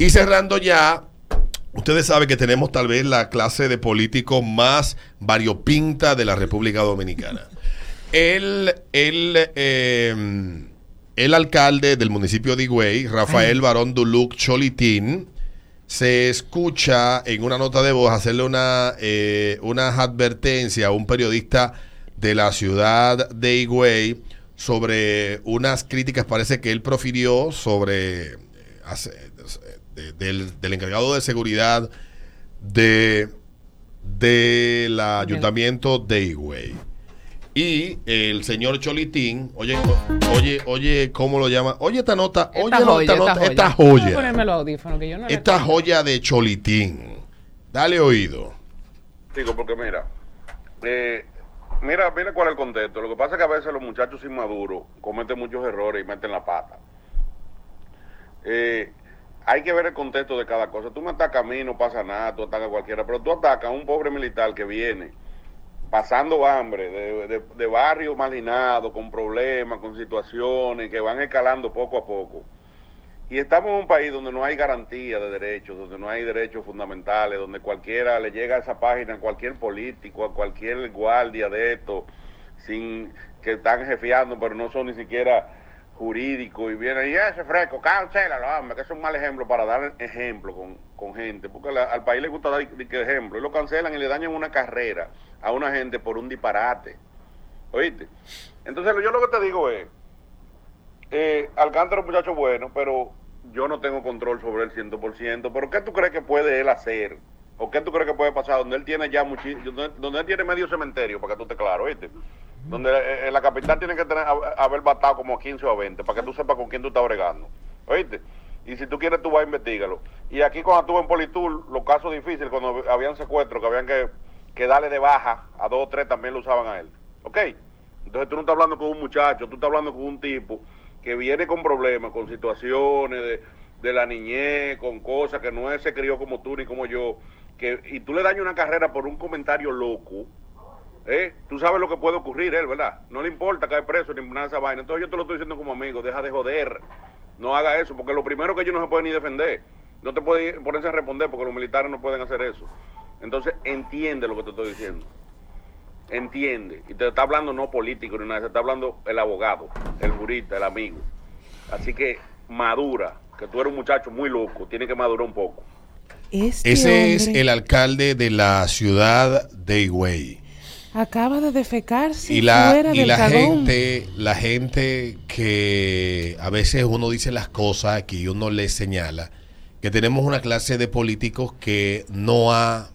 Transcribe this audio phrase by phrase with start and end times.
[0.00, 1.04] Y cerrando ya,
[1.74, 6.80] ustedes saben que tenemos tal vez la clase de político más variopinta de la República
[6.80, 7.42] Dominicana.
[8.10, 10.64] El, el, eh,
[11.16, 15.28] el alcalde del municipio de Higüey, Rafael Barón Duluc Cholitín,
[15.86, 21.74] se escucha en una nota de voz hacerle una, eh, una advertencia a un periodista
[22.16, 24.22] de la ciudad de Higüey
[24.56, 28.36] sobre unas críticas, parece que él profirió sobre eh,
[28.84, 29.29] hace-
[30.00, 31.90] de- del, del encargado de seguridad
[32.60, 33.28] de
[34.02, 36.74] del ayuntamiento de Higüey.
[37.54, 39.76] Y el señor Cholitín, oye,
[40.36, 41.76] oye, oye, ¿cómo lo llama?
[41.80, 43.90] Oye esta nota, oye Esta joya, esta, nota, esta esta joya.
[43.92, 44.14] Voy a joya.
[44.16, 47.16] ponerme los audífonos, que yo no le- Esta joya de Cholitín.
[47.72, 48.54] Dale oído.
[49.34, 50.06] Digo, porque mira,
[50.82, 51.24] eh,
[51.82, 53.00] mira, mira cuál es el contexto.
[53.02, 56.30] Lo que pasa es que a veces los muchachos inmaduros cometen muchos errores y meten
[56.32, 56.78] la pata.
[58.44, 58.92] Eh,
[59.46, 60.90] hay que ver el contexto de cada cosa.
[60.90, 63.70] Tú me atacas a mí, no pasa nada, tú atacas a cualquiera, pero tú atacas
[63.70, 65.12] a un pobre militar que viene
[65.90, 71.98] pasando hambre, de, de, de barrio marginado, con problemas, con situaciones que van escalando poco
[71.98, 72.44] a poco.
[73.28, 76.64] Y estamos en un país donde no hay garantía de derechos, donde no hay derechos
[76.64, 81.74] fundamentales, donde cualquiera le llega a esa página, a cualquier político, a cualquier guardia de
[81.74, 82.06] esto,
[82.66, 85.48] sin que están jefeando, pero no son ni siquiera
[86.00, 89.96] jurídicos, y vienen y ese fresco, cancélalo, hombre, que es un mal ejemplo para dar
[89.98, 93.92] ejemplo con, con gente, porque la- al país le gusta dar ejemplo, y lo cancelan
[93.92, 95.10] y le dañan una carrera
[95.42, 96.96] a una gente por un disparate.
[97.72, 98.08] ¿Oíste?
[98.64, 99.88] Entonces yo lo que te digo es,
[101.10, 103.12] eh, Alcántara es un muchacho bueno, pero
[103.52, 105.52] yo no tengo control sobre él 100%.
[105.52, 107.18] ¿Pero qué tú crees que puede él hacer?
[107.58, 110.26] ¿O qué tú crees que puede pasar donde él tiene ya muchísimo, donde, donde él
[110.26, 112.08] tiene medio cementerio, para que tú estés claro, ¿viste?
[112.68, 115.70] Donde eh, en la capital tiene que tener, hab- haber batado como a 15 o
[115.70, 117.48] a 20, para que tú sepas con quién tú estás bregando,
[117.86, 118.20] ¿oíste?
[118.64, 120.02] Y si tú quieres, tú vas a investigalo.
[120.28, 124.08] Y aquí cuando estuve en Politur, los casos difíciles, cuando habían secuestros, que habían que,
[124.54, 126.90] que darle de baja a dos o tres, también lo usaban a él.
[127.22, 127.38] ¿Ok?
[128.06, 130.60] Entonces tú no estás hablando con un muchacho, tú estás hablando con un tipo
[131.02, 133.42] que viene con problemas, con situaciones de,
[133.82, 137.18] de la niñez, con cosas que no se crió como tú ni como yo,
[137.56, 140.26] que, y tú le dañas una carrera por un comentario loco,
[141.06, 141.34] ¿eh?
[141.48, 143.00] Tú sabes lo que puede ocurrir, él, ¿verdad?
[143.10, 144.82] No le importa caer preso ni nada de esa vaina.
[144.82, 146.80] Entonces yo te lo estoy diciendo como amigo, deja de joder,
[147.38, 149.62] no haga eso, porque lo primero que ellos no se pueden ni defender,
[150.02, 152.68] no te pueden ponerse a responder porque los militares no pueden hacer eso.
[153.20, 155.06] Entonces entiende lo que te estoy diciendo
[156.10, 156.82] entiende.
[156.88, 159.68] Y te está hablando no político ni nada, se está hablando el abogado,
[160.00, 160.98] el jurista, el amigo.
[161.70, 162.18] Así que
[162.48, 165.62] madura, que tú eres un muchacho muy loco, tiene que madurar un poco.
[166.30, 170.40] Este Ese es el alcalde de la ciudad de Higüey.
[170.92, 173.66] Acaba de defecarse Y la, fuera y del la cagón.
[173.66, 179.30] gente, la gente que a veces uno dice las cosas aquí uno le señala
[179.80, 182.90] que tenemos una clase de políticos que no ha,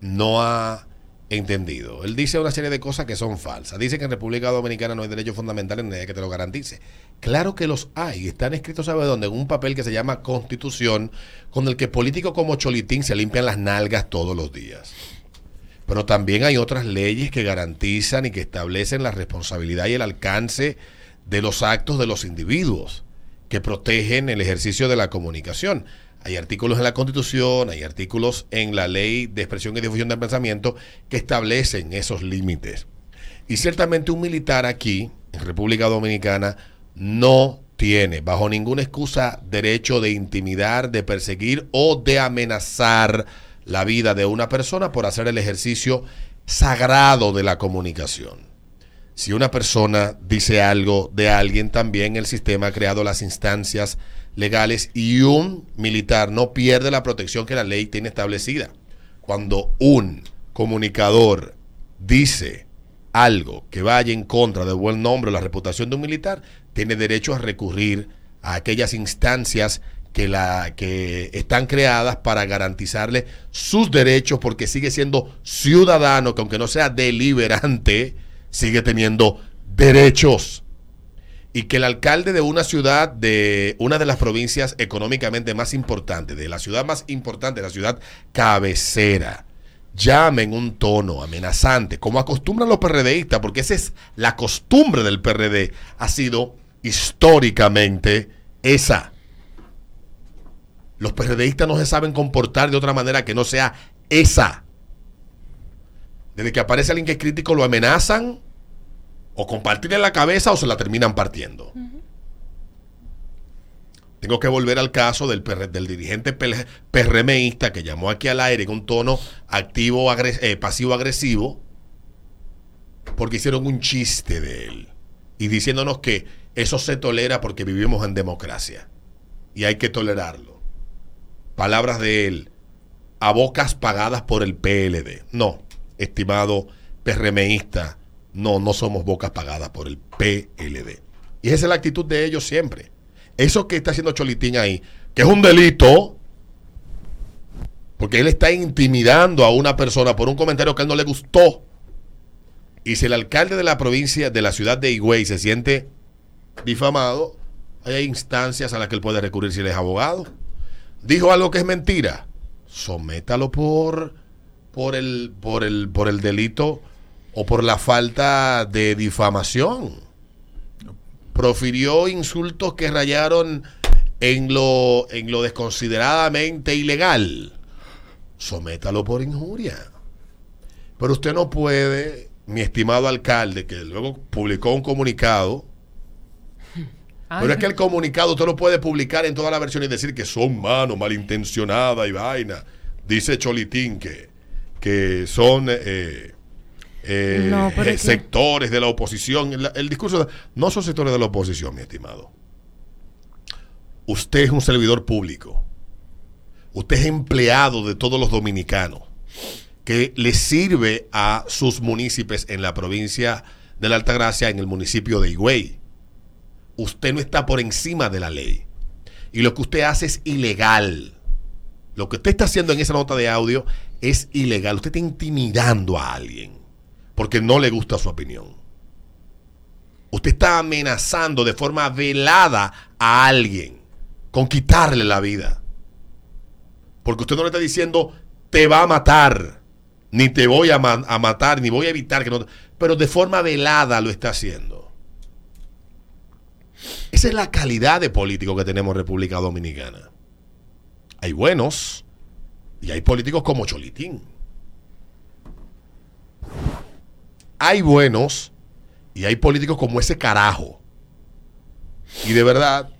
[0.00, 0.86] no ha
[1.30, 2.04] entendido.
[2.04, 3.78] Él dice una serie de cosas que son falsas.
[3.78, 6.80] Dice que en República Dominicana no hay derechos fundamentales ni nadie que te lo garantice.
[7.20, 8.28] Claro que los hay.
[8.28, 9.26] Están escritos, ¿sabe dónde?
[9.26, 11.10] En un papel que se llama Constitución,
[11.50, 14.92] con el que políticos como Cholitín se limpian las nalgas todos los días.
[15.86, 20.76] Pero también hay otras leyes que garantizan y que establecen la responsabilidad y el alcance
[21.26, 23.04] de los actos de los individuos,
[23.48, 25.84] que protegen el ejercicio de la comunicación.
[26.24, 30.18] Hay artículos en la Constitución, hay artículos en la Ley de Expresión y Difusión del
[30.18, 30.74] Pensamiento
[31.08, 32.88] que establecen esos límites.
[33.46, 36.56] Y ciertamente un militar aquí, en República Dominicana,
[36.96, 43.26] no tiene, bajo ninguna excusa, derecho de intimidar, de perseguir o de amenazar
[43.66, 46.04] la vida de una persona por hacer el ejercicio
[46.46, 48.46] sagrado de la comunicación.
[49.14, 53.98] Si una persona dice algo de alguien, también el sistema ha creado las instancias
[54.36, 58.70] legales y un militar no pierde la protección que la ley tiene establecida.
[59.20, 60.22] Cuando un
[60.52, 61.54] comunicador
[61.98, 62.66] dice
[63.12, 66.42] algo que vaya en contra del buen nombre o la reputación de un militar,
[66.74, 68.10] tiene derecho a recurrir
[68.42, 69.80] a aquellas instancias
[70.16, 76.58] que, la, que están creadas para garantizarle sus derechos porque sigue siendo ciudadano que aunque
[76.58, 78.16] no sea deliberante,
[78.48, 79.42] sigue teniendo
[79.76, 80.64] derechos.
[81.52, 86.38] Y que el alcalde de una ciudad, de una de las provincias económicamente más importantes,
[86.38, 88.00] de la ciudad más importante, la ciudad
[88.32, 89.44] cabecera,
[89.94, 95.20] llame en un tono amenazante, como acostumbran los PRDistas, porque esa es la costumbre del
[95.20, 98.30] PRD, ha sido históricamente
[98.62, 99.12] esa.
[100.98, 103.74] Los PRDistas no se saben comportar de otra manera que no sea
[104.08, 104.64] esa.
[106.34, 108.40] Desde que aparece alguien que es crítico, lo amenazan,
[109.34, 111.72] o compartirle la cabeza o se la terminan partiendo.
[114.20, 118.66] tengo que volver al caso del, del dirigente pel- PRMista que llamó aquí al aire
[118.66, 121.60] con tono activo, agres- eh, pasivo-agresivo,
[123.16, 124.88] porque hicieron un chiste de él
[125.38, 126.26] y diciéndonos que
[126.56, 128.88] eso se tolera porque vivimos en democracia
[129.54, 130.55] y hay que tolerarlo.
[131.56, 132.50] Palabras de él,
[133.18, 135.24] a bocas pagadas por el PLD.
[135.32, 135.62] No,
[135.98, 136.68] estimado
[137.02, 137.98] PRMista,
[138.32, 141.00] no, no somos bocas pagadas por el PLD.
[141.42, 142.90] Y esa es la actitud de ellos siempre.
[143.36, 144.82] Eso que está haciendo Cholitín ahí,
[145.14, 146.16] que es un delito,
[147.96, 151.04] porque él está intimidando a una persona por un comentario que a él no le
[151.04, 151.62] gustó.
[152.84, 155.88] Y si el alcalde de la provincia, de la ciudad de Higüey, se siente
[156.64, 157.36] difamado,
[157.84, 160.26] hay instancias a las que él puede recurrir si él es abogado.
[161.02, 162.26] Dijo algo que es mentira,
[162.66, 164.14] sométalo por,
[164.72, 166.82] por, el, por, el, por el delito
[167.32, 170.00] o por la falta de difamación.
[171.32, 173.64] Profirió insultos que rayaron
[174.20, 177.52] en lo, en lo desconsideradamente ilegal.
[178.38, 179.76] Sométalo por injuria.
[180.98, 185.64] Pero usted no puede, mi estimado alcalde, que luego publicó un comunicado.
[187.28, 190.14] Pero es que el comunicado usted lo puede publicar en toda la versión y decir
[190.14, 192.64] que son manos malintencionadas y vaina.
[193.06, 194.28] Dice Cholitín que,
[194.80, 196.32] que son eh,
[197.02, 199.52] eh, No, que- sectores de la oposición.
[199.52, 202.30] El, el discurso de- no son sectores de la oposición, mi estimado.
[204.06, 205.64] Usted es un servidor público.
[206.72, 209.00] Usted es empleado de todos los dominicanos
[209.84, 213.44] que le sirve a sus municipios en la provincia
[213.80, 215.78] de la Altagracia, en el municipio de Higüey.
[216.76, 218.66] Usted no está por encima de la ley.
[219.32, 221.14] Y lo que usted hace es ilegal.
[221.94, 223.64] Lo que usted está haciendo en esa nota de audio
[224.00, 224.76] es ilegal.
[224.76, 226.58] Usted está intimidando a alguien
[227.14, 228.56] porque no le gusta su opinión.
[230.10, 233.80] Usted está amenazando de forma velada a alguien
[234.30, 235.62] con quitarle la vida.
[237.02, 238.12] Porque usted no le está diciendo,
[238.50, 239.62] te va a matar,
[240.10, 242.44] ni te voy a, ma- a matar, ni voy a evitar que no...
[242.44, 242.52] te-".
[242.78, 244.85] Pero de forma velada lo está haciendo.
[247.12, 250.10] Esa es la calidad de político que tenemos en República Dominicana.
[251.20, 252.04] Hay buenos
[252.80, 254.22] y hay políticos como Cholitín.
[257.58, 258.52] Hay buenos
[259.14, 260.80] y hay políticos como ese carajo.
[262.24, 262.90] Y de verdad,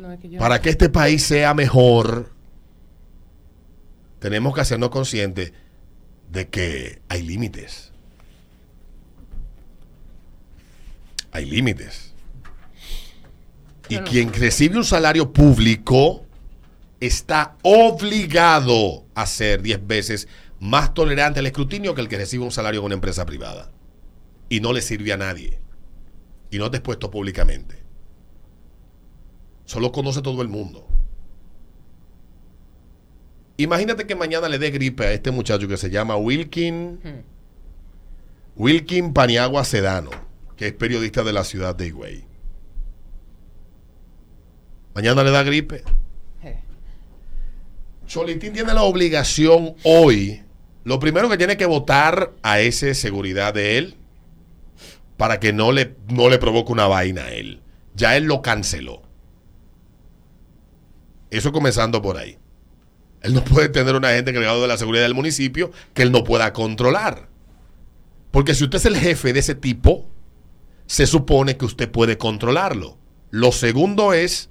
[0.00, 2.30] No, es que yo- para que este país sea mejor,
[4.18, 5.52] tenemos que hacernos conscientes
[6.30, 7.89] de que hay límites.
[11.32, 12.12] Hay límites.
[13.88, 14.10] Y Bueno.
[14.10, 16.24] quien recibe un salario público
[17.00, 20.28] está obligado a ser 10 veces
[20.60, 23.70] más tolerante al escrutinio que el que recibe un salario en una empresa privada.
[24.48, 25.58] Y no le sirve a nadie.
[26.50, 27.78] Y no te expuesto públicamente.
[29.64, 30.86] Solo conoce todo el mundo.
[33.56, 37.22] Imagínate que mañana le dé gripe a este muchacho que se llama Wilkin, Hmm.
[38.56, 40.10] Wilkin Paniagua Sedano,
[40.60, 42.22] que es periodista de la ciudad de Higüey.
[44.94, 45.82] Mañana le da gripe.
[48.06, 50.42] Cholitín tiene la obligación hoy,
[50.84, 53.96] lo primero que tiene que votar a ese seguridad de él
[55.16, 57.62] para que no le, no le provoque una vaina a él.
[57.94, 59.00] Ya él lo canceló.
[61.30, 62.36] Eso comenzando por ahí.
[63.22, 66.22] Él no puede tener un agente encargado de la seguridad del municipio que él no
[66.22, 67.30] pueda controlar.
[68.30, 70.06] Porque si usted es el jefe de ese tipo,
[70.90, 72.98] se supone que usted puede controlarlo.
[73.30, 74.50] Lo segundo es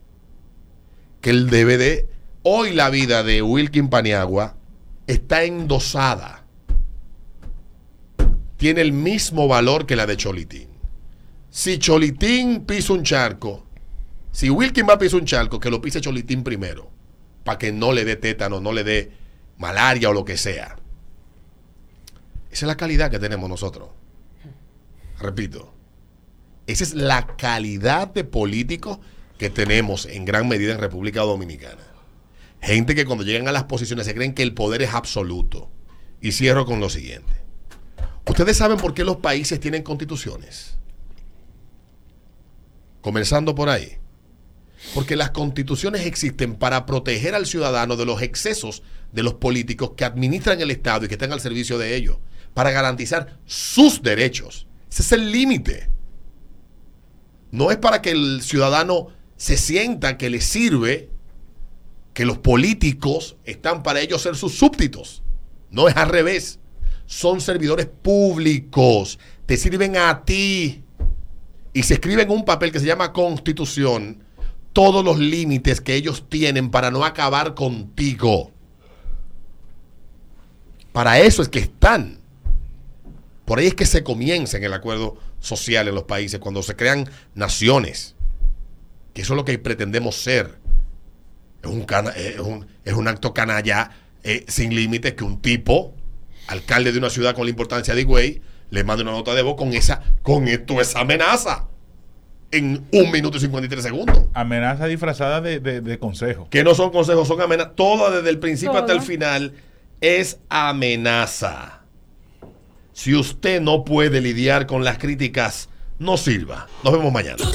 [1.19, 2.10] que debe de...
[2.43, 4.55] Hoy la vida de Wilkin Paniagua
[5.05, 6.46] está endosada.
[8.55, 10.69] Tiene el mismo valor que la de Cholitín.
[11.50, 13.65] Si Cholitín pisa un charco,
[14.31, 16.89] si Wilkin va a pisar un charco, que lo pise Cholitín primero,
[17.43, 19.12] para que no le dé tétano, no le dé
[19.58, 20.77] malaria o lo que sea.
[22.50, 23.89] Esa es la calidad que tenemos nosotros.
[25.19, 25.74] Repito,
[26.72, 29.00] esa es la calidad de políticos
[29.40, 31.82] que tenemos en gran medida en República Dominicana.
[32.62, 35.72] Gente que cuando llegan a las posiciones se creen que el poder es absoluto.
[36.22, 37.34] Y cierro con lo siguiente.
[38.28, 40.78] ¿Ustedes saben por qué los países tienen constituciones?
[43.02, 43.98] Comenzando por ahí.
[44.94, 50.06] Porque las constituciones existen para proteger al ciudadano de los excesos de los políticos que
[50.06, 52.18] administran el Estado y que están al servicio de ellos,
[52.54, 54.68] para garantizar sus derechos.
[54.92, 55.90] Ese es el límite.
[57.51, 61.10] No es para que el ciudadano se sienta que le sirve
[62.13, 65.24] que los políticos están para ellos ser sus súbditos.
[65.72, 66.60] No es al revés.
[67.06, 69.20] Son servidores públicos.
[69.46, 70.84] Te sirven a ti.
[71.74, 74.24] Y se escribe en un papel que se llama constitución
[74.74, 78.51] todos los límites que ellos tienen para no acabar contigo.
[80.91, 82.20] Para eso es que están.
[83.46, 86.75] Por ahí es que se comienza en el acuerdo social en los países, cuando se
[86.75, 88.15] crean naciones.
[89.13, 90.58] Que eso es lo que pretendemos ser.
[91.63, 93.91] Es un, cana- es un, es un acto canalla
[94.24, 95.93] eh, sin límites que un tipo,
[96.48, 99.55] alcalde de una ciudad con la importancia de Higüey, le manda una nota de voz
[99.55, 101.65] con esa, con esto, esa amenaza.
[102.51, 104.25] En un minuto y 53 segundos.
[104.34, 106.48] Amenaza disfrazada de, de- de consejo.
[106.50, 107.74] Que no son consejos, son amenazas.
[107.75, 109.53] Todo desde el principio hasta el final
[110.01, 111.78] es amenaza.
[113.00, 116.68] Si usted no puede lidiar con las críticas, no sirva.
[116.84, 117.46] Nos vemos mañana.